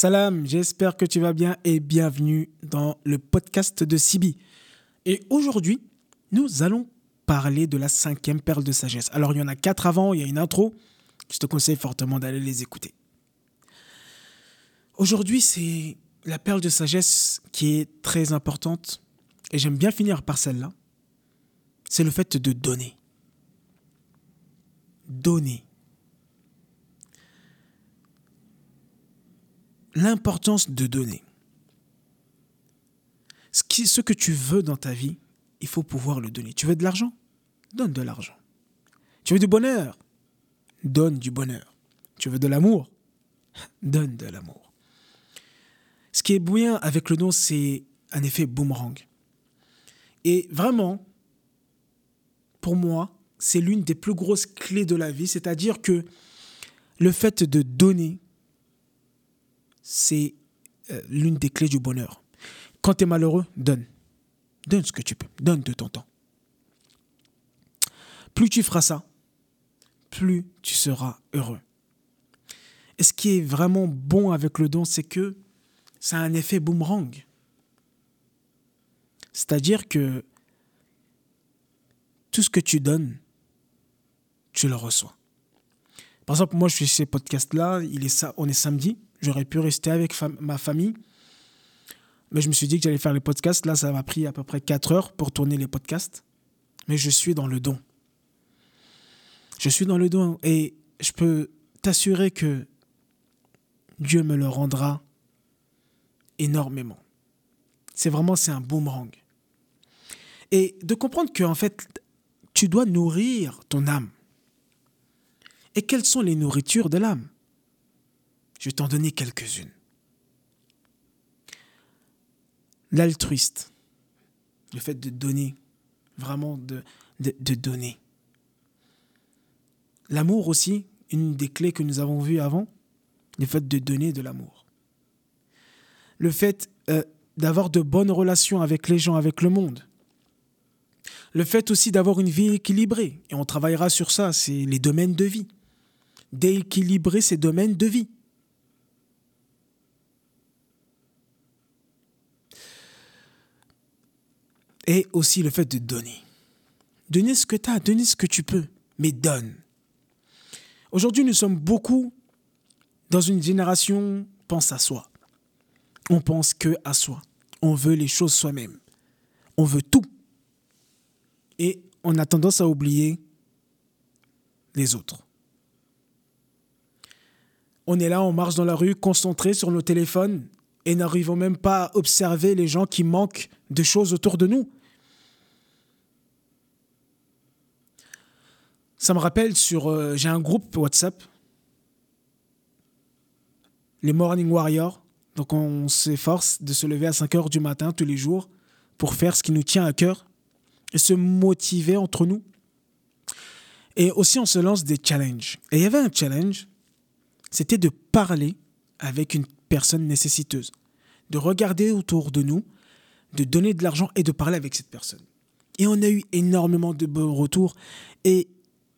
Salam, 0.00 0.46
j'espère 0.46 0.96
que 0.96 1.04
tu 1.04 1.18
vas 1.18 1.32
bien 1.32 1.56
et 1.64 1.80
bienvenue 1.80 2.50
dans 2.62 2.96
le 3.02 3.18
podcast 3.18 3.82
de 3.82 3.96
Sibi. 3.96 4.38
Et 5.04 5.24
aujourd'hui, 5.28 5.80
nous 6.30 6.62
allons 6.62 6.86
parler 7.26 7.66
de 7.66 7.76
la 7.76 7.88
cinquième 7.88 8.40
perle 8.40 8.62
de 8.62 8.70
sagesse. 8.70 9.08
Alors 9.10 9.32
il 9.32 9.40
y 9.40 9.42
en 9.42 9.48
a 9.48 9.56
quatre 9.56 9.88
avant, 9.88 10.14
il 10.14 10.20
y 10.20 10.22
a 10.22 10.28
une 10.28 10.38
intro. 10.38 10.72
Je 11.32 11.38
te 11.38 11.46
conseille 11.46 11.74
fortement 11.74 12.20
d'aller 12.20 12.38
les 12.38 12.62
écouter. 12.62 12.94
Aujourd'hui, 14.98 15.40
c'est 15.40 15.96
la 16.24 16.38
perle 16.38 16.60
de 16.60 16.68
sagesse 16.68 17.42
qui 17.50 17.80
est 17.80 18.00
très 18.00 18.32
importante. 18.32 19.02
Et 19.50 19.58
j'aime 19.58 19.76
bien 19.76 19.90
finir 19.90 20.22
par 20.22 20.38
celle-là. 20.38 20.70
C'est 21.90 22.04
le 22.04 22.12
fait 22.12 22.36
de 22.36 22.52
donner. 22.52 22.96
Donner. 25.08 25.64
L'importance 30.02 30.70
de 30.70 30.86
donner. 30.86 31.22
Ce, 33.52 33.62
qui, 33.62 33.86
ce 33.86 34.00
que 34.00 34.12
tu 34.12 34.32
veux 34.32 34.62
dans 34.62 34.76
ta 34.76 34.92
vie, 34.92 35.18
il 35.60 35.68
faut 35.68 35.82
pouvoir 35.82 36.20
le 36.20 36.30
donner. 36.30 36.52
Tu 36.52 36.66
veux 36.66 36.76
de 36.76 36.84
l'argent? 36.84 37.12
Donne 37.74 37.92
de 37.92 38.02
l'argent. 38.02 38.36
Tu 39.24 39.34
veux 39.34 39.40
du 39.40 39.46
bonheur? 39.46 39.98
Donne 40.84 41.18
du 41.18 41.30
bonheur. 41.30 41.74
Tu 42.18 42.28
veux 42.28 42.38
de 42.38 42.46
l'amour? 42.46 42.88
Donne 43.82 44.16
de 44.16 44.26
l'amour. 44.26 44.72
Ce 46.12 46.22
qui 46.22 46.34
est 46.34 46.38
bien 46.38 46.76
avec 46.76 47.10
le 47.10 47.16
don, 47.16 47.30
c'est 47.30 47.84
un 48.12 48.22
effet 48.22 48.46
boomerang. 48.46 48.98
Et 50.24 50.48
vraiment, 50.50 51.04
pour 52.60 52.76
moi, 52.76 53.14
c'est 53.38 53.60
l'une 53.60 53.82
des 53.82 53.94
plus 53.94 54.14
grosses 54.14 54.46
clés 54.46 54.84
de 54.84 54.96
la 54.96 55.10
vie, 55.10 55.28
c'est-à-dire 55.28 55.80
que 55.80 56.04
le 56.98 57.12
fait 57.12 57.44
de 57.44 57.62
donner, 57.62 58.18
c'est 59.90 60.34
euh, 60.90 61.00
l'une 61.08 61.36
des 61.36 61.48
clés 61.48 61.66
du 61.66 61.78
bonheur. 61.78 62.22
Quand 62.82 62.92
tu 62.92 63.04
es 63.04 63.06
malheureux, 63.06 63.46
donne. 63.56 63.86
Donne 64.66 64.84
ce 64.84 64.92
que 64.92 65.00
tu 65.00 65.14
peux. 65.14 65.28
Donne 65.42 65.62
de 65.62 65.72
ton 65.72 65.88
temps. 65.88 66.06
Plus 68.34 68.50
tu 68.50 68.62
feras 68.62 68.82
ça, 68.82 69.08
plus 70.10 70.44
tu 70.60 70.74
seras 70.74 71.18
heureux. 71.32 71.60
Et 72.98 73.02
ce 73.02 73.14
qui 73.14 73.38
est 73.38 73.40
vraiment 73.40 73.88
bon 73.88 74.30
avec 74.30 74.58
le 74.58 74.68
don, 74.68 74.84
c'est 74.84 75.04
que 75.04 75.38
ça 76.00 76.18
a 76.18 76.20
un 76.20 76.34
effet 76.34 76.60
boomerang. 76.60 77.24
C'est-à-dire 79.32 79.88
que 79.88 80.22
tout 82.30 82.42
ce 82.42 82.50
que 82.50 82.60
tu 82.60 82.78
donnes, 82.78 83.16
tu 84.52 84.68
le 84.68 84.76
reçois. 84.76 85.17
Par 86.28 86.36
exemple, 86.36 86.56
moi, 86.56 86.68
je 86.68 86.76
fais 86.76 86.84
ces 86.84 87.06
podcasts-là, 87.06 87.80
on 88.36 88.46
est 88.46 88.52
samedi. 88.52 88.98
J'aurais 89.22 89.46
pu 89.46 89.60
rester 89.60 89.90
avec 89.90 90.12
ma 90.40 90.58
famille. 90.58 90.92
Mais 92.30 92.42
je 92.42 92.48
me 92.48 92.52
suis 92.52 92.68
dit 92.68 92.76
que 92.76 92.82
j'allais 92.82 92.98
faire 92.98 93.14
les 93.14 93.20
podcasts. 93.20 93.64
Là, 93.64 93.74
ça 93.74 93.90
m'a 93.92 94.02
pris 94.02 94.26
à 94.26 94.32
peu 94.32 94.44
près 94.44 94.60
4 94.60 94.92
heures 94.92 95.12
pour 95.12 95.32
tourner 95.32 95.56
les 95.56 95.66
podcasts. 95.66 96.22
Mais 96.86 96.98
je 96.98 97.08
suis 97.08 97.34
dans 97.34 97.46
le 97.46 97.60
don. 97.60 97.78
Je 99.58 99.70
suis 99.70 99.86
dans 99.86 99.96
le 99.96 100.10
don. 100.10 100.38
Et 100.42 100.74
je 101.00 101.12
peux 101.12 101.48
t'assurer 101.80 102.30
que 102.30 102.66
Dieu 103.98 104.22
me 104.22 104.36
le 104.36 104.48
rendra 104.48 105.02
énormément. 106.38 106.98
C'est 107.94 108.10
vraiment, 108.10 108.36
c'est 108.36 108.50
un 108.50 108.60
boomerang. 108.60 109.08
Et 110.50 110.76
de 110.82 110.92
comprendre 110.94 111.32
qu'en 111.34 111.54
fait, 111.54 111.88
tu 112.52 112.68
dois 112.68 112.84
nourrir 112.84 113.60
ton 113.70 113.86
âme. 113.86 114.10
Et 115.78 115.82
quelles 115.82 116.04
sont 116.04 116.22
les 116.22 116.34
nourritures 116.34 116.90
de 116.90 116.98
l'âme? 116.98 117.28
Je 118.58 118.68
vais 118.68 118.72
t'en 118.72 118.88
donner 118.88 119.12
quelques-unes. 119.12 119.70
L'altruiste, 122.90 123.72
le 124.74 124.80
fait 124.80 124.98
de 124.98 125.08
donner, 125.08 125.54
vraiment 126.16 126.58
de, 126.58 126.82
donner. 127.20 127.96
L'amour 130.08 130.48
aussi, 130.48 130.84
une 131.12 131.36
des 131.36 131.48
clés 131.48 131.70
que 131.70 131.84
nous 131.84 132.00
avons 132.00 132.18
vues 132.18 132.40
avant, 132.40 132.66
le 133.38 133.46
fait 133.46 133.68
de 133.68 133.78
donner 133.78 134.12
de 134.12 134.20
l'amour. 134.20 134.66
Le 136.18 136.32
fait 136.32 136.68
euh, 136.90 137.04
d'avoir 137.36 137.70
de 137.70 137.82
bonnes 137.82 138.10
relations 138.10 138.62
avec 138.62 138.88
les 138.88 138.98
gens, 138.98 139.14
avec 139.14 139.42
le 139.42 139.50
monde. 139.50 139.86
Le 141.34 141.44
fait 141.44 141.70
aussi 141.70 141.92
d'avoir 141.92 142.18
une 142.18 142.30
vie 142.30 142.54
équilibrée, 142.54 143.22
et 143.30 143.36
on 143.36 143.44
travaillera 143.44 143.88
sur 143.90 144.10
ça, 144.10 144.32
c'est 144.32 144.64
les 144.64 144.80
domaines 144.80 145.14
de 145.14 145.24
vie. 145.24 145.46
D'équilibrer 146.32 147.20
ces 147.20 147.36
domaines 147.36 147.74
de 147.74 147.86
vie. 147.86 148.08
Et 154.86 155.06
aussi 155.12 155.42
le 155.42 155.50
fait 155.50 155.64
de 155.66 155.78
donner. 155.78 156.22
Donner 157.10 157.34
ce 157.34 157.46
que 157.46 157.56
tu 157.56 157.70
as, 157.70 157.78
donner 157.78 158.04
ce 158.04 158.16
que 158.16 158.26
tu 158.26 158.42
peux, 158.42 158.64
mais 158.98 159.12
donne. 159.12 159.54
Aujourd'hui, 160.90 161.24
nous 161.24 161.34
sommes 161.34 161.56
beaucoup 161.56 162.12
dans 163.10 163.20
une 163.20 163.42
génération 163.42 164.26
pense 164.46 164.72
à 164.72 164.78
soi. 164.78 165.10
On 166.10 166.20
pense 166.20 166.54
que 166.54 166.76
à 166.84 166.94
soi. 166.94 167.22
On 167.60 167.74
veut 167.74 167.94
les 167.94 168.08
choses 168.08 168.32
soi-même. 168.32 168.78
On 169.56 169.64
veut 169.64 169.82
tout. 169.82 170.04
Et 171.58 171.82
on 172.04 172.16
a 172.16 172.24
tendance 172.24 172.60
à 172.60 172.68
oublier 172.68 173.20
les 174.74 174.94
autres. 174.94 175.27
On 177.90 177.98
est 178.00 178.10
là, 178.10 178.22
on 178.22 178.34
marche 178.34 178.54
dans 178.54 178.66
la 178.66 178.74
rue, 178.74 178.94
concentré 178.94 179.54
sur 179.54 179.70
nos 179.70 179.80
téléphones 179.80 180.46
et 180.84 180.94
n'arrivons 180.94 181.36
même 181.36 181.56
pas 181.56 181.84
à 181.84 181.96
observer 181.96 182.54
les 182.54 182.68
gens 182.68 182.84
qui 182.84 183.02
manquent 183.02 183.48
de 183.70 183.82
choses 183.82 184.12
autour 184.12 184.36
de 184.36 184.46
nous. 184.46 184.68
Ça 188.98 189.14
me 189.14 189.18
rappelle 189.18 189.56
sur. 189.56 189.88
Euh, 189.88 190.16
j'ai 190.16 190.28
un 190.28 190.38
groupe 190.38 190.76
WhatsApp, 190.76 191.24
les 194.02 194.12
Morning 194.12 194.50
Warriors. 194.50 195.00
Donc 195.34 195.54
on 195.54 195.88
s'efforce 195.88 196.62
de 196.62 196.74
se 196.74 196.86
lever 196.86 197.06
à 197.06 197.14
5 197.14 197.34
heures 197.36 197.48
du 197.48 197.58
matin 197.58 197.92
tous 197.92 198.04
les 198.04 198.18
jours 198.18 198.50
pour 198.98 199.14
faire 199.14 199.34
ce 199.34 199.42
qui 199.42 199.52
nous 199.52 199.62
tient 199.62 199.86
à 199.86 199.94
cœur 199.94 200.26
et 200.92 200.98
se 200.98 201.14
motiver 201.14 201.96
entre 201.96 202.26
nous. 202.26 202.42
Et 203.96 204.10
aussi 204.10 204.38
on 204.38 204.44
se 204.44 204.58
lance 204.58 204.84
des 204.84 204.98
challenges. 205.02 205.58
Et 205.72 205.78
il 205.78 205.82
y 205.84 205.86
avait 205.86 205.96
un 205.96 206.10
challenge, 206.12 206.68
c'était 207.50 207.78
de 207.78 207.88
parler 207.88 208.56
avec 208.98 209.34
une 209.34 209.46
personne 209.68 210.06
nécessiteuse, 210.06 210.72
de 211.30 211.38
regarder 211.38 211.90
autour 211.90 212.30
de 212.30 212.42
nous, 212.42 212.64
de 213.34 213.44
donner 213.44 213.74
de 213.74 213.82
l'argent 213.82 214.10
et 214.16 214.22
de 214.22 214.32
parler 214.32 214.56
avec 214.56 214.74
cette 214.74 214.88
personne. 214.88 215.20
Et 215.78 215.86
on 215.86 216.02
a 216.02 216.08
eu 216.08 216.22
énormément 216.32 216.92
de 216.92 217.06
bons 217.06 217.34
retours. 217.34 217.74
Et 218.24 218.48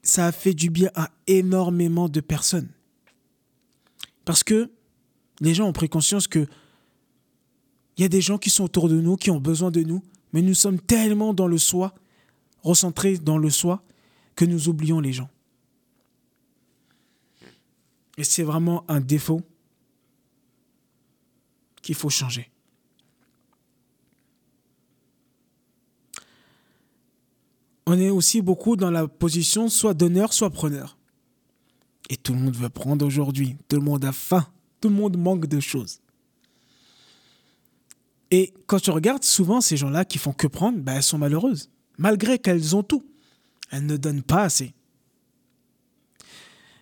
ça 0.02 0.26
a 0.26 0.32
fait 0.32 0.54
du 0.54 0.70
bien 0.70 0.90
à 0.94 1.10
énormément 1.26 2.08
de 2.08 2.20
personnes. 2.20 2.68
Parce 4.24 4.42
que 4.42 4.70
les 5.40 5.54
gens 5.54 5.66
ont 5.66 5.72
pris 5.72 5.88
conscience 5.88 6.26
que 6.26 6.46
il 7.96 8.02
y 8.02 8.04
a 8.06 8.08
des 8.08 8.22
gens 8.22 8.38
qui 8.38 8.48
sont 8.48 8.64
autour 8.64 8.88
de 8.88 8.98
nous, 8.98 9.16
qui 9.16 9.30
ont 9.30 9.40
besoin 9.40 9.70
de 9.70 9.82
nous, 9.82 10.02
mais 10.32 10.40
nous 10.40 10.54
sommes 10.54 10.80
tellement 10.80 11.34
dans 11.34 11.46
le 11.46 11.58
soi, 11.58 11.94
recentrés 12.62 13.18
dans 13.18 13.36
le 13.36 13.50
soi, 13.50 13.82
que 14.36 14.46
nous 14.46 14.68
oublions 14.68 15.00
les 15.00 15.12
gens. 15.12 15.28
Et 18.16 18.24
c'est 18.24 18.42
vraiment 18.42 18.84
un 18.88 19.00
défaut 19.00 19.40
qu'il 21.82 21.94
faut 21.94 22.10
changer. 22.10 22.50
on 27.90 27.98
est 27.98 28.10
aussi 28.10 28.40
beaucoup 28.40 28.76
dans 28.76 28.90
la 28.92 29.08
position 29.08 29.68
soit 29.68 29.94
donneur, 29.94 30.32
soit 30.32 30.50
preneur. 30.50 30.96
Et 32.08 32.16
tout 32.16 32.32
le 32.32 32.38
monde 32.38 32.54
veut 32.54 32.68
prendre 32.68 33.04
aujourd'hui. 33.04 33.56
Tout 33.68 33.76
le 33.76 33.82
monde 33.82 34.04
a 34.04 34.12
faim. 34.12 34.46
Tout 34.80 34.88
le 34.90 34.94
monde 34.94 35.16
manque 35.16 35.46
de 35.46 35.58
choses. 35.58 36.00
Et 38.30 38.54
quand 38.66 38.78
tu 38.78 38.90
regardes, 38.90 39.24
souvent, 39.24 39.60
ces 39.60 39.76
gens-là 39.76 40.04
qui 40.04 40.18
font 40.18 40.32
que 40.32 40.46
prendre, 40.46 40.78
ben, 40.78 40.94
elles 40.94 41.02
sont 41.02 41.18
malheureuses. 41.18 41.68
Malgré 41.98 42.38
qu'elles 42.38 42.76
ont 42.76 42.84
tout. 42.84 43.04
Elles 43.72 43.86
ne 43.86 43.96
donnent 43.96 44.22
pas 44.22 44.44
assez. 44.44 44.72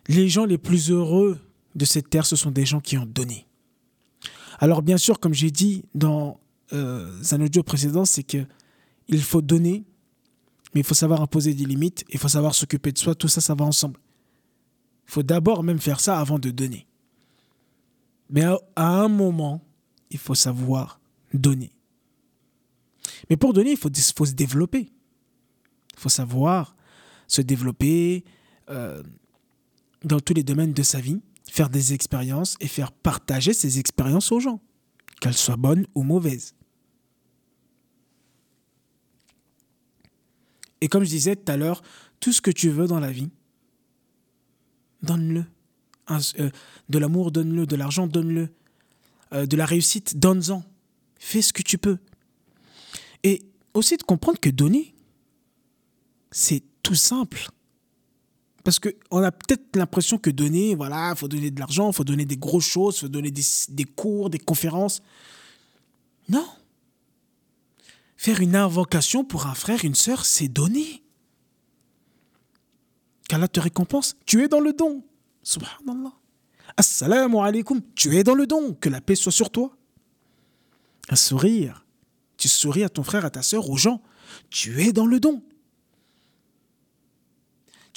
Les 0.08 0.28
gens 0.28 0.44
les 0.44 0.58
plus 0.58 0.90
heureux 0.90 1.38
de 1.75 1.84
cette 1.84 2.10
terre, 2.10 2.26
ce 2.26 2.37
sont 2.37 2.50
des 2.50 2.64
gens 2.64 2.81
qui 2.81 2.96
ont 2.99 3.06
donné. 3.06 3.46
Alors 4.58 4.82
bien 4.82 4.96
sûr, 4.96 5.20
comme 5.20 5.34
j'ai 5.34 5.50
dit 5.50 5.84
dans 5.94 6.40
euh, 6.72 7.20
un 7.31 7.40
audio 7.40 7.62
précédent, 7.62 8.05
c'est 8.05 8.25
que 8.25 8.44
il 9.06 9.22
faut 9.22 9.43
donner 9.43 9.84
mais 10.75 10.81
il 10.81 10.84
faut 10.84 10.94
savoir 10.94 11.22
imposer 11.22 11.55
des 11.55 11.64
limites, 11.64 12.05
il 12.10 12.19
faut 12.19 12.28
savoir 12.28 12.55
s'occuper 12.55 12.93
de 12.93 12.99
soi, 12.99 13.14
tout 13.14 13.28
ça, 13.28 13.40
ça 13.40 13.55
va 13.55 13.64
ensemble. 13.64 13.99
Il 15.06 15.12
faut 15.12 15.22
d'abord 15.22 15.62
même 15.62 15.78
faire 15.78 16.00
ça 16.00 16.20
avant 16.20 16.38
de 16.38 16.50
donner. 16.50 16.87
Mais 18.31 18.44
à 18.76 18.87
un 18.87 19.08
moment, 19.08 19.62
il 20.11 20.19
faut 20.19 20.34
savoir 20.34 21.00
donner. 21.32 21.72
Mais 23.31 23.37
pour 23.37 23.54
donner, 23.54 23.70
il 23.72 23.76
faut, 23.78 23.88
se 23.93 24.32
développer. 24.32 24.90
Il 25.94 25.99
faut 25.99 26.11
savoir 26.11 26.76
se 27.26 27.40
développer 27.40 28.25
euh, 28.69 29.02
dans 30.05 30.21
tous 30.21 30.35
les 30.35 30.43
domaines 30.43 30.73
de 30.73 30.83
sa 30.83 31.00
vie. 31.00 31.21
faire 31.50 31.71
des 31.71 31.95
expériences 31.95 32.56
et 32.61 32.69
faire 32.69 32.93
partager 32.93 33.55
ces 33.55 33.79
expériences 33.79 34.31
aux 34.33 34.39
gens, 34.39 34.61
qu'elles 35.21 35.33
soient 35.33 35.56
bonnes 35.56 35.87
ou 35.95 36.03
mauvaises. 36.03 36.55
Et 40.83 40.89
comme 40.89 41.05
je 41.05 41.09
disais 41.09 41.37
tout 41.37 41.50
à 41.50 41.56
l'heure, 41.56 41.83
tout 42.21 42.33
ce 42.33 42.43
que 42.43 42.50
tu 42.50 42.69
veux 42.69 42.87
dans 42.87 43.00
la 43.00 43.11
vie, 43.11 43.31
donne-le. 45.03 45.45
Euh, 46.11 46.50
de 46.89 46.99
l'amour, 46.99 47.31
donne-le. 47.31 47.67
De 47.67 47.77
l'argent, 47.77 48.06
donne-le. 48.06 48.49
Euh, 49.33 49.47
de 49.47 49.56
la 49.56 49.67
réussite, 49.67 50.19
donne-en. 50.19 50.62
Fais 51.19 51.43
ce 51.43 51.53
que 51.53 51.62
tu 51.62 51.79
peux. 51.79 51.99
Et 53.23 53.43
aussi 53.75 53.97
de 53.97 54.03
comprendre 54.03 54.39
que 54.39 54.50
donner, 54.50 54.95
c'est 56.31 56.62
tout 56.83 56.95
simple. 56.95 57.49
Parce 58.69 58.81
qu'on 58.81 59.23
a 59.23 59.32
peut-être 59.32 59.76
l'impression 59.76 60.19
que 60.19 60.29
donner, 60.29 60.75
voilà, 60.75 61.12
il 61.15 61.19
faut 61.19 61.26
donner 61.26 61.50
de 61.50 61.59
l'argent, 61.59 61.91
faut 61.91 62.05
donner 62.05 62.26
des 62.26 62.37
grosses 62.37 62.67
choses, 62.67 62.99
faut 62.99 63.09
donner 63.09 63.31
des, 63.31 63.41
des 63.70 63.85
cours, 63.85 64.29
des 64.29 64.38
conférences. 64.38 65.00
Non. 66.29 66.47
Faire 68.19 68.43
une 68.43 68.55
invocation 68.55 69.25
pour 69.25 69.47
un 69.47 69.55
frère, 69.55 69.87
une 69.87 69.94
sœur, 69.94 70.26
c'est 70.26 70.49
donner. 70.49 71.03
Qu'Allah 73.26 73.49
te 73.49 73.59
récompense. 73.59 74.19
Tu 74.26 74.44
es 74.44 74.49
dans 74.49 74.61
le 74.61 74.75
don. 74.75 75.03
Subhanallah. 75.43 76.12
Assalamu 76.76 77.38
alaikum. 77.38 77.81
Tu 77.94 78.19
es 78.19 78.23
dans 78.23 78.35
le 78.35 78.47
don. 78.47 78.75
Que 78.75 78.91
la 78.91 79.00
paix 79.00 79.14
soit 79.14 79.32
sur 79.32 79.49
toi. 79.49 79.75
Un 81.09 81.17
sourire. 81.17 81.87
Tu 82.37 82.49
souris 82.49 82.85
à 82.85 82.91
ton 82.91 83.03
frère, 83.03 83.25
à 83.25 83.31
ta 83.31 83.41
sœur, 83.41 83.71
aux 83.71 83.79
gens. 83.79 84.03
Tu 84.50 84.82
es 84.82 84.93
dans 84.93 85.06
le 85.06 85.21
don. 85.21 85.43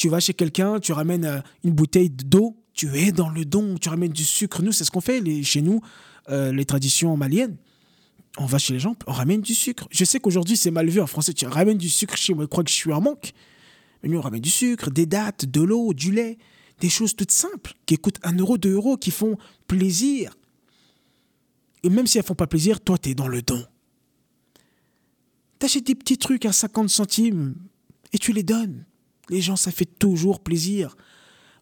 Tu 0.01 0.09
vas 0.09 0.19
chez 0.19 0.33
quelqu'un, 0.33 0.79
tu 0.79 0.93
ramènes 0.93 1.25
euh, 1.25 1.41
une 1.63 1.73
bouteille 1.73 2.09
d'eau, 2.09 2.57
tu 2.73 2.87
es 2.97 3.11
dans 3.11 3.29
le 3.29 3.45
don, 3.45 3.77
tu 3.77 3.87
ramènes 3.87 4.11
du 4.11 4.25
sucre. 4.25 4.63
Nous, 4.63 4.71
c'est 4.71 4.83
ce 4.83 4.89
qu'on 4.89 4.99
fait 4.99 5.21
chez 5.43 5.61
nous, 5.61 5.79
euh, 6.29 6.51
les 6.51 6.65
traditions 6.65 7.15
maliennes. 7.15 7.55
On 8.39 8.47
va 8.47 8.57
chez 8.57 8.73
les 8.73 8.79
gens, 8.79 8.95
on 9.05 9.11
ramène 9.11 9.41
du 9.41 9.53
sucre. 9.53 9.87
Je 9.91 10.03
sais 10.03 10.19
qu'aujourd'hui, 10.19 10.57
c'est 10.57 10.71
mal 10.71 10.89
vu 10.89 11.01
en 11.01 11.05
français. 11.05 11.33
Tu 11.33 11.45
ramènes 11.45 11.77
du 11.77 11.87
sucre 11.87 12.17
chez 12.17 12.33
moi, 12.33 12.45
je 12.45 12.47
crois 12.47 12.63
que 12.63 12.71
je 12.71 12.75
suis 12.77 12.91
en 12.91 12.99
manque. 12.99 13.31
Mais 14.01 14.09
nous, 14.09 14.17
on 14.17 14.21
ramène 14.21 14.41
du 14.41 14.49
sucre, 14.49 14.89
des 14.89 15.05
dattes, 15.05 15.45
de 15.45 15.61
l'eau, 15.61 15.93
du 15.93 16.11
lait, 16.11 16.39
des 16.79 16.89
choses 16.89 17.15
toutes 17.15 17.29
simples 17.29 17.75
qui 17.85 17.95
coûtent 17.97 18.19
un 18.23 18.35
euro, 18.35 18.57
deux 18.57 18.73
euros, 18.73 18.97
qui 18.97 19.11
font 19.11 19.37
plaisir. 19.67 20.35
Et 21.83 21.91
même 21.91 22.07
si 22.07 22.17
elles 22.17 22.25
font 22.25 22.33
pas 22.33 22.47
plaisir, 22.47 22.81
toi, 22.81 22.97
tu 22.97 23.11
es 23.11 23.13
dans 23.13 23.27
le 23.27 23.43
don. 23.43 23.63
T'achètes 25.59 25.85
des 25.85 25.93
petits 25.93 26.17
trucs 26.17 26.47
à 26.47 26.53
50 26.53 26.89
centimes 26.89 27.53
et 28.13 28.17
tu 28.17 28.33
les 28.33 28.41
donnes. 28.41 28.83
Les 29.31 29.41
gens, 29.41 29.55
ça 29.55 29.71
fait 29.71 29.85
toujours 29.85 30.41
plaisir. 30.41 30.95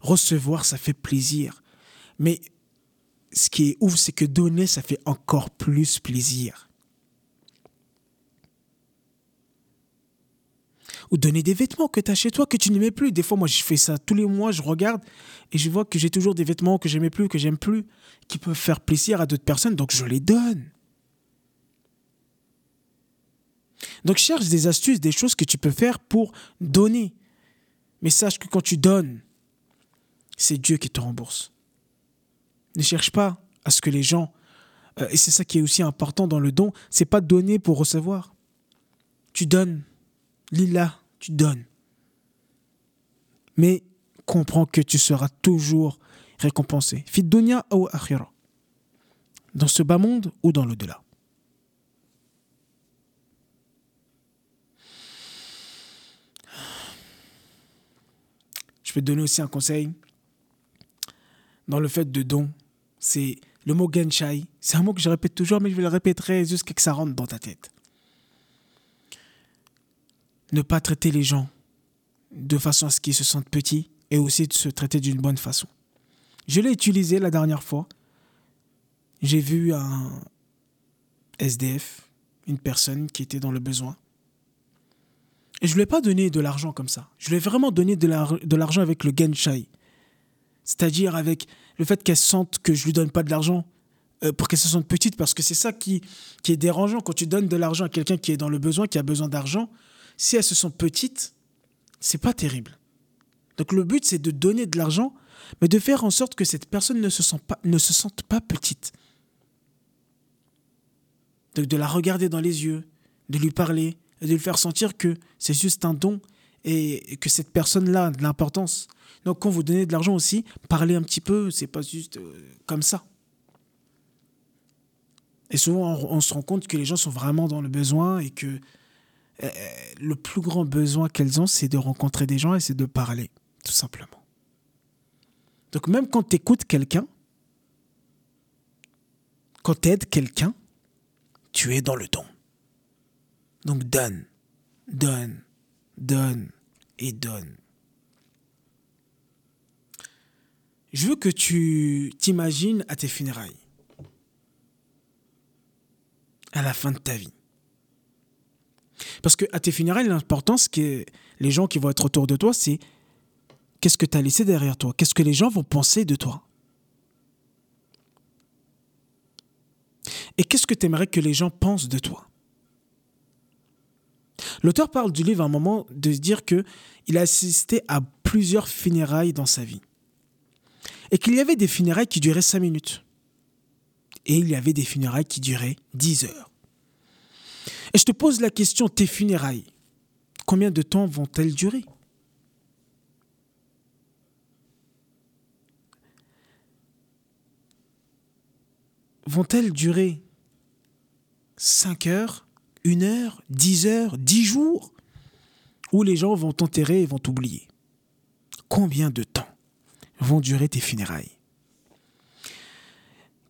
Recevoir, 0.00 0.64
ça 0.64 0.76
fait 0.76 0.92
plaisir. 0.92 1.62
Mais 2.18 2.40
ce 3.32 3.48
qui 3.48 3.70
est 3.70 3.76
ouf, 3.80 3.94
c'est 3.96 4.12
que 4.12 4.24
donner, 4.24 4.66
ça 4.66 4.82
fait 4.82 4.98
encore 5.04 5.50
plus 5.50 6.00
plaisir. 6.00 6.68
Ou 11.12 11.16
donner 11.16 11.42
des 11.42 11.54
vêtements 11.54 11.88
que 11.88 12.00
tu 12.00 12.10
as 12.10 12.14
chez 12.14 12.30
toi, 12.30 12.44
que 12.44 12.56
tu 12.56 12.72
n'aimais 12.72 12.90
plus. 12.90 13.12
Des 13.12 13.22
fois, 13.22 13.36
moi, 13.38 13.48
je 13.48 13.62
fais 13.62 13.76
ça 13.76 13.98
tous 13.98 14.14
les 14.14 14.26
mois, 14.26 14.52
je 14.52 14.62
regarde 14.62 15.02
et 15.52 15.58
je 15.58 15.70
vois 15.70 15.84
que 15.84 15.98
j'ai 15.98 16.10
toujours 16.10 16.34
des 16.34 16.44
vêtements 16.44 16.78
que 16.78 16.88
j'aimais 16.88 17.10
plus, 17.10 17.28
que 17.28 17.38
j'aime 17.38 17.58
plus, 17.58 17.84
qui 18.28 18.38
peuvent 18.38 18.54
faire 18.54 18.80
plaisir 18.80 19.20
à 19.20 19.26
d'autres 19.26 19.44
personnes, 19.44 19.76
donc 19.76 19.92
je 19.92 20.04
les 20.04 20.20
donne. 20.20 20.70
Donc 24.04 24.18
cherche 24.18 24.48
des 24.48 24.66
astuces, 24.66 25.00
des 25.00 25.12
choses 25.12 25.34
que 25.34 25.44
tu 25.44 25.58
peux 25.58 25.70
faire 25.70 26.00
pour 26.00 26.32
donner. 26.60 27.14
Mais 28.02 28.10
sache 28.10 28.38
que 28.38 28.48
quand 28.48 28.62
tu 28.62 28.76
donnes, 28.76 29.20
c'est 30.36 30.58
Dieu 30.58 30.76
qui 30.76 30.90
te 30.90 31.00
rembourse. 31.00 31.52
Ne 32.76 32.82
cherche 32.82 33.10
pas 33.10 33.42
à 33.64 33.70
ce 33.70 33.80
que 33.80 33.90
les 33.90 34.02
gens, 34.02 34.32
euh, 35.00 35.08
et 35.10 35.16
c'est 35.16 35.30
ça 35.30 35.44
qui 35.44 35.58
est 35.58 35.62
aussi 35.62 35.82
important 35.82 36.26
dans 36.26 36.40
le 36.40 36.52
don, 36.52 36.72
c'est 36.88 37.04
pas 37.04 37.20
donner 37.20 37.58
pour 37.58 37.78
recevoir. 37.78 38.34
Tu 39.32 39.46
donnes, 39.46 39.82
lila, 40.50 40.98
tu 41.18 41.32
donnes. 41.32 41.64
Mais 43.56 43.82
comprends 44.24 44.66
que 44.66 44.80
tu 44.80 44.98
seras 44.98 45.28
toujours 45.42 45.98
récompensé. 46.38 47.04
Fidonia 47.06 47.66
ou 47.72 47.88
akhira. 47.92 48.32
Dans 49.54 49.68
ce 49.68 49.82
bas 49.82 49.98
monde 49.98 50.32
ou 50.42 50.52
dans 50.52 50.64
l'au-delà. 50.64 51.02
Je 58.90 58.94
peux 58.94 59.02
donner 59.02 59.22
aussi 59.22 59.40
un 59.40 59.46
conseil 59.46 59.92
dans 61.68 61.78
le 61.78 61.86
fait 61.86 62.10
de 62.10 62.22
don. 62.24 62.50
C'est 62.98 63.36
le 63.64 63.72
mot 63.72 63.88
genshai. 63.88 64.48
C'est 64.60 64.78
un 64.78 64.82
mot 64.82 64.92
que 64.92 65.00
je 65.00 65.08
répète 65.08 65.32
toujours, 65.32 65.60
mais 65.60 65.70
je 65.70 65.80
le 65.80 65.86
répéterai 65.86 66.44
jusqu'à 66.44 66.70
ce 66.70 66.74
que 66.74 66.82
ça 66.82 66.92
rentre 66.92 67.14
dans 67.14 67.28
ta 67.28 67.38
tête. 67.38 67.70
Ne 70.50 70.62
pas 70.62 70.80
traiter 70.80 71.12
les 71.12 71.22
gens 71.22 71.48
de 72.32 72.58
façon 72.58 72.86
à 72.86 72.90
ce 72.90 73.00
qu'ils 73.00 73.14
se 73.14 73.22
sentent 73.22 73.48
petits 73.48 73.92
et 74.10 74.18
aussi 74.18 74.48
de 74.48 74.52
se 74.52 74.68
traiter 74.68 74.98
d'une 74.98 75.20
bonne 75.20 75.38
façon. 75.38 75.68
Je 76.48 76.60
l'ai 76.60 76.72
utilisé 76.72 77.20
la 77.20 77.30
dernière 77.30 77.62
fois. 77.62 77.88
J'ai 79.22 79.38
vu 79.38 79.72
un 79.72 80.20
SDF, 81.38 82.08
une 82.48 82.58
personne 82.58 83.08
qui 83.08 83.22
était 83.22 83.38
dans 83.38 83.52
le 83.52 83.60
besoin. 83.60 83.96
Et 85.60 85.66
je 85.66 85.72
ne 85.72 85.76
lui 85.76 85.82
ai 85.82 85.86
pas 85.86 86.00
donné 86.00 86.30
de 86.30 86.40
l'argent 86.40 86.72
comme 86.72 86.88
ça. 86.88 87.08
Je 87.18 87.28
lui 87.28 87.36
ai 87.36 87.38
vraiment 87.38 87.70
donné 87.70 87.96
de 87.96 88.56
l'argent 88.56 88.80
avec 88.80 89.04
le 89.04 89.12
genshai. 89.16 89.68
C'est-à-dire 90.64 91.16
avec 91.16 91.46
le 91.78 91.84
fait 91.84 92.02
qu'elle 92.02 92.16
sente 92.16 92.58
que 92.62 92.74
je 92.74 92.84
lui 92.84 92.92
donne 92.92 93.10
pas 93.10 93.22
de 93.22 93.30
l'argent 93.30 93.66
euh, 94.22 94.32
pour 94.32 94.48
qu'elle 94.48 94.58
se 94.58 94.68
sente 94.68 94.86
petite, 94.86 95.16
parce 95.16 95.32
que 95.32 95.42
c'est 95.42 95.54
ça 95.54 95.72
qui, 95.72 96.02
est 96.46 96.56
dérangeant. 96.56 97.00
Quand 97.00 97.14
tu 97.14 97.26
donnes 97.26 97.48
de 97.48 97.56
l'argent 97.56 97.86
à 97.86 97.88
quelqu'un 97.88 98.18
qui 98.18 98.32
est 98.32 98.36
dans 98.36 98.48
le 98.50 98.58
besoin, 98.58 98.86
qui 98.86 98.98
a 98.98 99.02
besoin 99.02 99.28
d'argent, 99.28 99.70
si 100.16 100.36
elle 100.36 100.44
se 100.44 100.54
sent 100.54 100.70
petite, 100.76 101.34
c'est 102.00 102.18
pas 102.20 102.34
terrible. 102.34 102.78
Donc 103.56 103.72
le 103.72 103.82
but, 103.82 104.04
c'est 104.04 104.18
de 104.18 104.30
donner 104.30 104.66
de 104.66 104.76
l'argent, 104.76 105.14
mais 105.60 105.68
de 105.68 105.78
faire 105.78 106.04
en 106.04 106.10
sorte 106.10 106.34
que 106.34 106.44
cette 106.44 106.66
personne 106.66 107.00
ne 107.00 107.08
se, 107.08 107.22
pas, 107.36 107.58
ne 107.64 107.78
se 107.78 107.92
sente 107.94 108.22
pas 108.22 108.40
petite. 108.40 108.92
Donc 111.54 111.66
de 111.66 111.76
la 111.76 111.86
regarder 111.86 112.28
dans 112.28 112.40
les 112.40 112.64
yeux, 112.64 112.84
de 113.30 113.38
lui 113.38 113.50
parler, 113.50 113.96
et 114.20 114.26
de 114.26 114.32
lui 114.32 114.38
faire 114.38 114.58
sentir 114.58 114.96
que 114.96 115.14
c'est 115.38 115.54
juste 115.54 115.84
un 115.84 115.94
don 115.94 116.20
et 116.64 117.16
que 117.16 117.28
cette 117.28 117.50
personne-là 117.50 118.06
a 118.06 118.10
de 118.10 118.22
l'importance. 118.22 118.88
Donc 119.24 119.40
quand 119.40 119.50
vous 119.50 119.62
donnez 119.62 119.86
de 119.86 119.92
l'argent 119.92 120.14
aussi, 120.14 120.44
parlez 120.68 120.94
un 120.94 121.02
petit 121.02 121.20
peu, 121.20 121.50
c'est 121.50 121.66
pas 121.66 121.82
juste 121.82 122.16
euh, 122.16 122.32
comme 122.66 122.82
ça. 122.82 123.04
Et 125.50 125.56
souvent, 125.56 125.98
on, 126.08 126.20
se 126.20 126.32
rend 126.32 126.42
compte 126.42 126.68
que 126.68 126.76
les 126.76 126.84
gens 126.84 126.96
sont 126.96 127.10
vraiment 127.10 127.48
dans 127.48 127.60
le 127.60 127.68
besoin 127.68 128.20
et 128.20 128.30
que 128.30 128.60
euh, 129.42 129.48
le 130.00 130.14
plus 130.14 130.40
grand 130.40 130.64
besoin 130.64 131.08
qu'elles 131.08 131.40
ont, 131.40 131.46
c'est 131.46 131.68
de 131.68 131.76
rencontrer 131.76 132.26
des 132.26 132.38
gens 132.38 132.54
et 132.54 132.60
c'est 132.60 132.76
de 132.76 132.86
parler, 132.86 133.30
tout 133.64 133.72
simplement. 133.72 134.06
Donc 135.72 135.88
même 135.88 136.08
quand 136.08 136.22
tu 136.22 136.36
écoutes 136.36 136.64
quelqu'un, 136.64 137.06
quand 139.62 139.80
tu 139.80 139.88
aides 139.88 140.08
quelqu'un, 140.08 140.54
tu 141.52 141.74
es 141.74 141.82
dans 141.82 141.96
le 141.96 142.06
don. 142.06 142.24
Donc 143.64 143.84
donne, 143.84 144.24
donne, 144.88 145.42
donne 145.98 146.50
et 146.98 147.12
donne. 147.12 147.56
Je 150.92 151.06
veux 151.06 151.16
que 151.16 151.28
tu 151.28 152.12
t'imagines 152.18 152.84
à 152.88 152.96
tes 152.96 153.06
funérailles, 153.06 153.56
à 156.52 156.62
la 156.62 156.74
fin 156.74 156.90
de 156.90 156.98
ta 156.98 157.16
vie. 157.16 157.32
Parce 159.22 159.36
que 159.36 159.44
à 159.52 159.60
tes 159.60 159.72
funérailles, 159.72 160.08
l'important, 160.08 160.56
c'est 160.56 160.72
que 160.72 161.04
les 161.38 161.50
gens 161.50 161.66
qui 161.66 161.78
vont 161.78 161.90
être 161.90 162.04
autour 162.04 162.26
de 162.26 162.36
toi, 162.36 162.52
c'est 162.52 162.78
qu'est-ce 163.80 163.98
que 163.98 164.06
tu 164.06 164.18
as 164.18 164.22
laissé 164.22 164.44
derrière 164.44 164.76
toi? 164.76 164.92
Qu'est-ce 164.96 165.14
que 165.14 165.22
les 165.22 165.32
gens 165.32 165.48
vont 165.48 165.64
penser 165.64 166.04
de 166.04 166.16
toi? 166.16 166.46
Et 170.36 170.44
qu'est-ce 170.44 170.66
que 170.66 170.74
tu 170.74 170.86
aimerais 170.86 171.06
que 171.06 171.20
les 171.20 171.34
gens 171.34 171.50
pensent 171.50 171.88
de 171.88 171.98
toi? 171.98 172.29
L'auteur 174.62 174.90
parle 174.90 175.12
du 175.12 175.22
livre 175.22 175.42
à 175.42 175.46
un 175.46 175.48
moment 175.48 175.86
de 175.90 176.12
dire 176.12 176.44
que 176.44 176.64
il 177.06 177.18
a 177.18 177.22
assisté 177.22 177.82
à 177.88 178.00
plusieurs 178.00 178.68
funérailles 178.68 179.32
dans 179.32 179.46
sa 179.46 179.64
vie. 179.64 179.80
Et 181.10 181.18
qu'il 181.18 181.34
y 181.34 181.40
avait 181.40 181.56
des 181.56 181.66
funérailles 181.66 182.06
qui 182.06 182.20
duraient 182.20 182.42
5 182.42 182.60
minutes. 182.60 183.04
Et 184.26 184.36
il 184.36 184.48
y 184.48 184.54
avait 184.54 184.72
des 184.72 184.84
funérailles 184.84 185.24
qui 185.24 185.40
duraient 185.40 185.76
10 185.94 186.24
heures. 186.24 186.50
Et 187.92 187.98
je 187.98 188.04
te 188.04 188.12
pose 188.12 188.40
la 188.40 188.50
question, 188.50 188.88
tes 188.88 189.06
funérailles, 189.06 189.64
combien 190.46 190.70
de 190.70 190.82
temps 190.82 191.06
vont-elles 191.06 191.54
durer? 191.54 191.84
Vont-elles 199.26 199.72
durer 199.72 200.22
5 201.56 202.06
heures? 202.06 202.46
Une 202.84 203.02
heure, 203.02 203.42
dix 203.50 203.86
heures, 203.86 204.18
dix 204.18 204.44
jours, 204.44 204.92
où 205.92 206.02
les 206.02 206.16
gens 206.16 206.34
vont 206.34 206.52
t'enterrer 206.52 207.02
et 207.02 207.06
vont 207.06 207.18
t'oublier. 207.18 207.68
Combien 208.68 209.10
de 209.10 209.22
temps 209.22 209.48
vont 210.20 210.40
durer 210.40 210.68
tes 210.68 210.80
funérailles? 210.80 211.32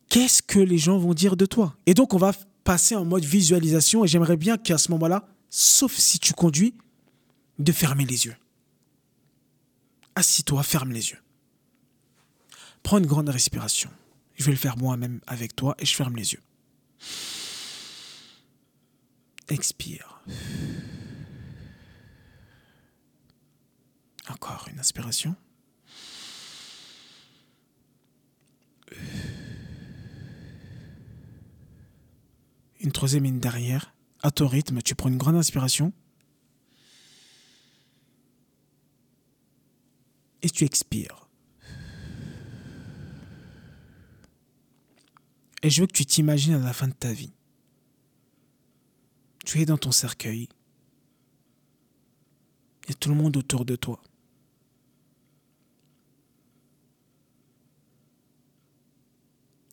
Qu'est-ce 0.09 0.43
que 0.43 0.59
les 0.59 0.79
gens 0.79 0.99
vont 0.99 1.15
dire 1.15 1.37
de 1.37 1.47
toi? 1.47 1.77
Et 1.87 1.95
donc, 1.95 2.15
on 2.15 2.19
va 2.19 2.33
passer 2.65 2.97
en 2.97 3.05
mode 3.05 3.25
visualisation 3.25 4.05
et 4.05 4.09
j'aimerais 4.09 4.37
bien 4.37 4.59
qu'à 4.59 4.79
ce 4.79 4.91
moment-là, 4.93 5.29
sauf 5.51 5.95
si 5.97 6.19
tu 6.19 6.33
conduis, 6.33 6.75
de 7.59 7.73
fermer 7.73 8.07
les 8.07 8.25
yeux. 8.27 8.37
Assis-toi, 10.15 10.63
ferme 10.63 10.93
les 10.93 11.11
yeux. 11.11 11.19
Prends 12.83 12.99
une 12.99 13.07
grande 13.07 13.29
respiration. 13.29 13.91
Je 14.35 14.45
vais 14.45 14.53
le 14.53 14.59
faire 14.59 14.79
moi-même 14.79 15.21
avec 15.27 15.55
toi 15.55 15.77
et 15.79 15.85
je 15.85 15.95
ferme 15.95 16.17
les 16.17 16.33
yeux. 16.33 16.41
Expire. 19.51 20.23
Encore 24.29 24.69
une 24.71 24.79
inspiration. 24.79 25.35
Une 32.79 32.93
troisième 32.93 33.25
ligne 33.25 33.41
derrière. 33.41 33.93
À 34.23 34.31
ton 34.31 34.47
rythme, 34.47 34.83
tu 34.83 34.95
prends 34.95 35.09
une 35.09 35.19
grande 35.19 35.35
inspiration. 35.35 35.93
Et 40.43 40.49
tu 40.49 40.65
expires. 40.65 41.29
Et 45.63 45.71
je 45.71 45.81
veux 45.81 45.87
que 45.89 45.93
tu 45.93 46.07
t'imagines 46.07 46.55
à 46.55 46.59
la 46.59 46.73
fin 46.73 46.87
de 46.87 46.93
ta 46.93 47.13
vie. 47.13 47.33
Tu 49.45 49.61
es 49.61 49.67
dans 49.67 49.79
ton 49.79 49.93
cercueil. 49.93 50.49
Il 52.85 52.91
y 52.91 52.93
a 52.93 52.95
tout 52.95 53.09
le 53.09 53.15
monde 53.15 53.37
autour 53.37 53.65
de 53.65 53.77
toi. 53.77 54.01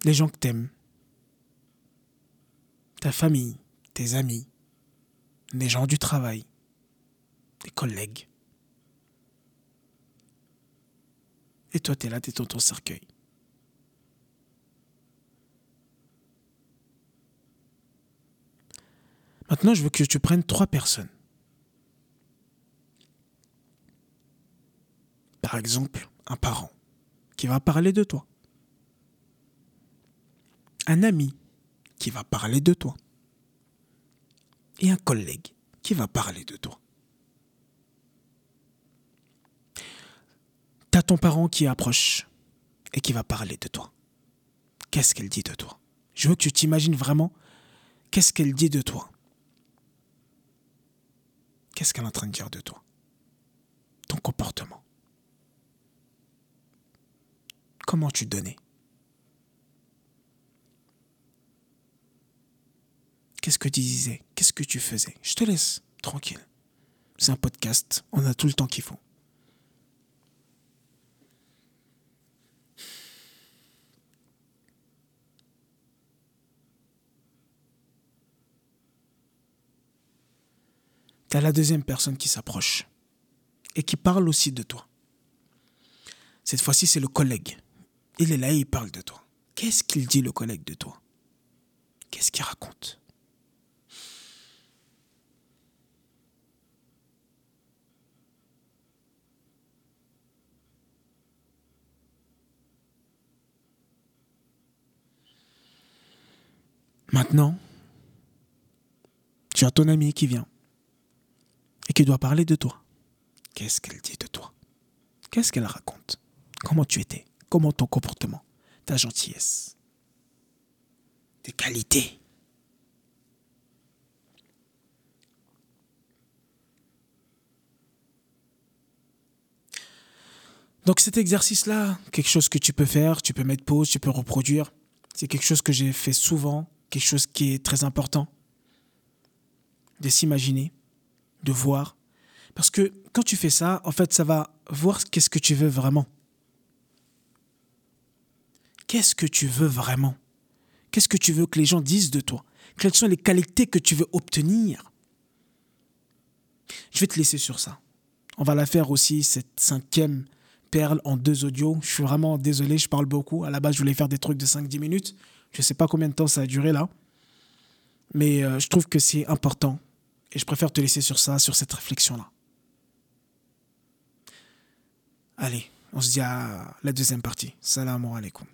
Les 0.04 0.14
gens 0.14 0.30
que 0.30 0.38
t'aimes. 0.38 0.70
Ta 3.02 3.12
famille, 3.12 3.58
tes 3.94 4.16
amis, 4.16 4.48
les 5.54 5.70
gens 5.70 5.86
du 5.86 6.00
travail, 6.00 6.46
tes 7.60 7.70
collègues. 7.70 8.28
Et 11.74 11.80
toi, 11.80 11.96
tu 11.96 12.08
es 12.08 12.10
là, 12.10 12.20
tu 12.20 12.32
es 12.32 12.34
dans 12.34 12.46
ton 12.46 12.60
cercueil. 12.60 13.02
Maintenant, 19.50 19.74
je 19.74 19.84
veux 19.84 19.90
que 19.90 20.04
tu 20.04 20.20
prennes 20.20 20.44
trois 20.44 20.68
personnes. 20.68 21.10
Par 25.42 25.56
exemple, 25.56 26.10
un 26.26 26.36
parent 26.36 26.72
qui 27.38 27.48
va 27.48 27.60
parler 27.60 27.94
de 27.94 28.04
toi. 28.04 28.26
Un 30.88 31.04
ami 31.04 31.34
qui 31.98 32.10
va 32.10 32.24
parler 32.24 32.60
de 32.60 32.74
toi. 32.74 32.96
Et 34.80 34.92
un 34.92 34.98
collègue 34.98 35.48
qui 35.82 35.94
va 35.94 36.08
parler 36.08 36.44
de 36.44 36.58
toi. 36.58 36.80
T'as 40.92 41.02
ton 41.02 41.18
parent 41.18 41.48
qui 41.48 41.68
approche 41.68 42.28
et 42.94 43.02
qui 43.02 43.14
va 43.14 43.24
parler 43.24 43.58
de 43.58 43.68
toi. 43.68 43.94
Qu'est-ce 44.92 45.16
qu'elle 45.16 45.30
dit 45.30 45.44
de 45.44 45.54
toi? 45.54 45.80
Je 46.14 46.28
veux 46.28 46.36
que 46.36 46.42
tu 46.42 46.52
t'imagines 46.52 46.96
vraiment 46.96 47.32
qu'est-ce 48.12 48.34
qu'elle 48.34 48.54
dit 48.54 48.70
de 48.70 48.82
toi. 48.82 49.10
Qu'est-ce 51.78 51.94
qu'elle 51.94 52.06
est 52.06 52.08
en 52.08 52.12
train 52.12 52.26
de 52.26 52.32
dire 52.32 52.50
de 52.50 52.60
toi? 52.60 52.84
Ton 54.08 54.18
comportement. 54.18 54.84
Comment 57.86 58.10
tu 58.10 58.26
donnais? 58.26 58.56
Qu'est-ce 63.44 63.60
que 63.60 63.70
tu 63.70 63.80
disais? 63.80 64.24
Qu'est-ce 64.34 64.54
que 64.54 64.64
tu 64.64 64.80
faisais? 64.80 65.14
Je 65.22 65.36
te 65.36 65.44
laisse, 65.44 65.84
tranquille. 66.02 66.44
C'est 67.20 67.32
un 67.32 67.36
podcast, 67.36 68.04
on 68.12 68.26
a 68.26 68.34
tout 68.34 68.48
le 68.48 68.54
temps 68.54 68.66
qu'il 68.66 68.84
faut. 68.84 69.00
Tu 81.30 81.38
as 81.38 81.42
la 81.42 81.52
deuxième 81.52 81.84
personne 81.84 82.18
qui 82.18 82.28
s'approche 82.28 82.88
et 83.76 83.84
qui 83.84 83.96
parle 83.96 84.28
aussi 84.30 84.52
de 84.52 84.64
toi. 84.64 84.88
Cette 86.44 86.62
fois-ci, 86.62 86.88
c'est 86.88 87.00
le 87.00 87.08
collègue. 87.08 87.58
Il 88.20 88.32
est 88.32 88.38
là 88.38 88.52
et 88.52 88.58
il 88.58 88.66
parle 88.66 88.92
de 88.92 89.02
toi. 89.02 89.24
Qu'est-ce 89.56 89.84
qu'il 89.84 90.08
dit, 90.08 90.22
le 90.22 90.32
collègue, 90.32 90.64
de 90.64 90.74
toi? 90.74 91.02
Qu'est-ce 92.10 92.32
qu'il 92.32 92.44
raconte? 92.44 93.00
Maintenant, 107.12 107.58
tu 109.54 109.66
as 109.66 109.72
ton 109.72 109.88
ami 109.88 110.14
qui 110.14 110.28
vient 110.28 110.48
et 111.88 111.94
qui 111.94 112.06
doit 112.06 112.18
parler 112.18 112.46
de 112.46 112.56
toi. 112.56 112.84
Qu'est-ce 113.54 113.82
qu'elle 113.82 114.02
dit 114.02 114.18
de 114.20 114.28
toi? 114.28 114.54
Qu'est-ce 115.32 115.52
qu'elle 115.52 115.66
raconte? 115.66 116.20
Comment 116.64 116.86
tu 116.86 117.00
étais? 117.00 117.26
Comment 117.50 117.72
ton 117.72 117.88
comportement? 117.88 118.44
Ta 118.86 118.98
gentillesse? 118.98 119.78
Tes 121.44 121.52
qualités? 121.52 122.20
Donc 130.86 131.02
cet 131.02 131.18
exercice-là, 131.18 132.00
quelque 132.14 132.30
chose 132.30 132.48
que 132.48 132.58
tu 132.58 132.72
peux 132.72 132.86
faire, 132.86 133.22
tu 133.22 133.34
peux 133.34 133.44
mettre 133.44 133.66
pause, 133.66 133.90
tu 133.90 134.00
peux 134.00 134.10
reproduire. 134.10 134.72
C'est 135.14 135.28
quelque 135.28 135.44
chose 135.44 135.62
que 135.62 135.74
j'ai 135.74 135.92
fait 135.92 136.14
souvent, 136.14 136.70
quelque 136.90 137.04
chose 137.04 137.26
qui 137.28 137.54
est 137.54 137.66
très 137.66 137.84
important. 137.84 138.28
De 140.00 140.08
s'imaginer 140.08 140.72
de 141.48 141.54
voir. 141.54 141.96
Parce 142.54 142.70
que 142.70 142.92
quand 143.14 143.24
tu 143.24 143.36
fais 143.36 143.50
ça, 143.50 143.82
en 143.84 143.92
fait, 143.92 144.14
ça 144.14 144.24
va 144.24 144.52
voir 144.70 145.04
qu'est-ce 145.06 145.30
que 145.30 145.40
tu 145.40 145.56
veux 145.56 145.68
vraiment. 145.68 146.06
Qu'est-ce 148.88 149.16
que 149.16 149.26
tu 149.26 149.48
veux 149.48 149.68
vraiment? 149.68 150.16
Qu'est-ce 150.92 151.08
que 151.08 151.18
tu 151.18 151.34
veux 151.34 151.46
que 151.46 151.60
les 151.60 151.66
gens 151.66 151.82
disent 151.82 152.12
de 152.12 152.20
toi? 152.20 152.44
Quelles 152.78 152.94
sont 152.94 153.08
les 153.08 153.18
qualités 153.18 153.68
que 153.68 153.80
tu 153.80 153.96
veux 153.96 154.08
obtenir? 154.12 154.92
Je 156.92 157.00
vais 157.00 157.08
te 157.08 157.16
laisser 157.16 157.38
sur 157.38 157.60
ça. 157.60 157.80
On 158.38 158.44
va 158.44 158.56
la 158.56 158.66
faire 158.66 158.92
aussi, 158.92 159.24
cette 159.24 159.60
cinquième 159.60 160.26
perle 160.70 161.02
en 161.06 161.18
deux 161.18 161.46
audios. 161.46 161.78
Je 161.82 161.88
suis 161.88 162.04
vraiment 162.04 162.38
désolé, 162.38 162.78
je 162.78 162.90
parle 162.90 163.06
beaucoup. 163.06 163.46
À 163.46 163.50
la 163.50 163.60
base, 163.60 163.76
je 163.76 163.80
voulais 163.80 163.94
faire 163.94 164.10
des 164.10 164.18
trucs 164.18 164.38
de 164.38 164.46
5-10 164.46 164.80
minutes. 164.80 165.16
Je 165.52 165.60
ne 165.60 165.64
sais 165.64 165.74
pas 165.74 165.88
combien 165.88 166.10
de 166.10 166.14
temps 166.14 166.28
ça 166.28 166.42
a 166.42 166.46
duré 166.46 166.72
là. 166.72 166.90
Mais 168.14 168.44
euh, 168.44 168.60
je 168.60 168.68
trouve 168.68 168.88
que 168.88 169.00
c'est 169.00 169.26
important 169.28 169.80
et 170.32 170.40
je 170.40 170.46
préfère 170.46 170.72
te 170.72 170.82
laisser 170.82 171.02
sur 171.02 171.20
ça, 171.20 171.40
sur 171.40 171.56
cette 171.56 171.74
réflexion-là. 171.74 172.30
Allez, 175.38 175.70
on 175.94 176.02
se 176.02 176.12
dit 176.12 176.22
à 176.22 176.76
la 176.84 176.92
deuxième 176.92 177.22
partie. 177.22 177.54
Salam 177.62 178.06
alaikum. 178.06 178.48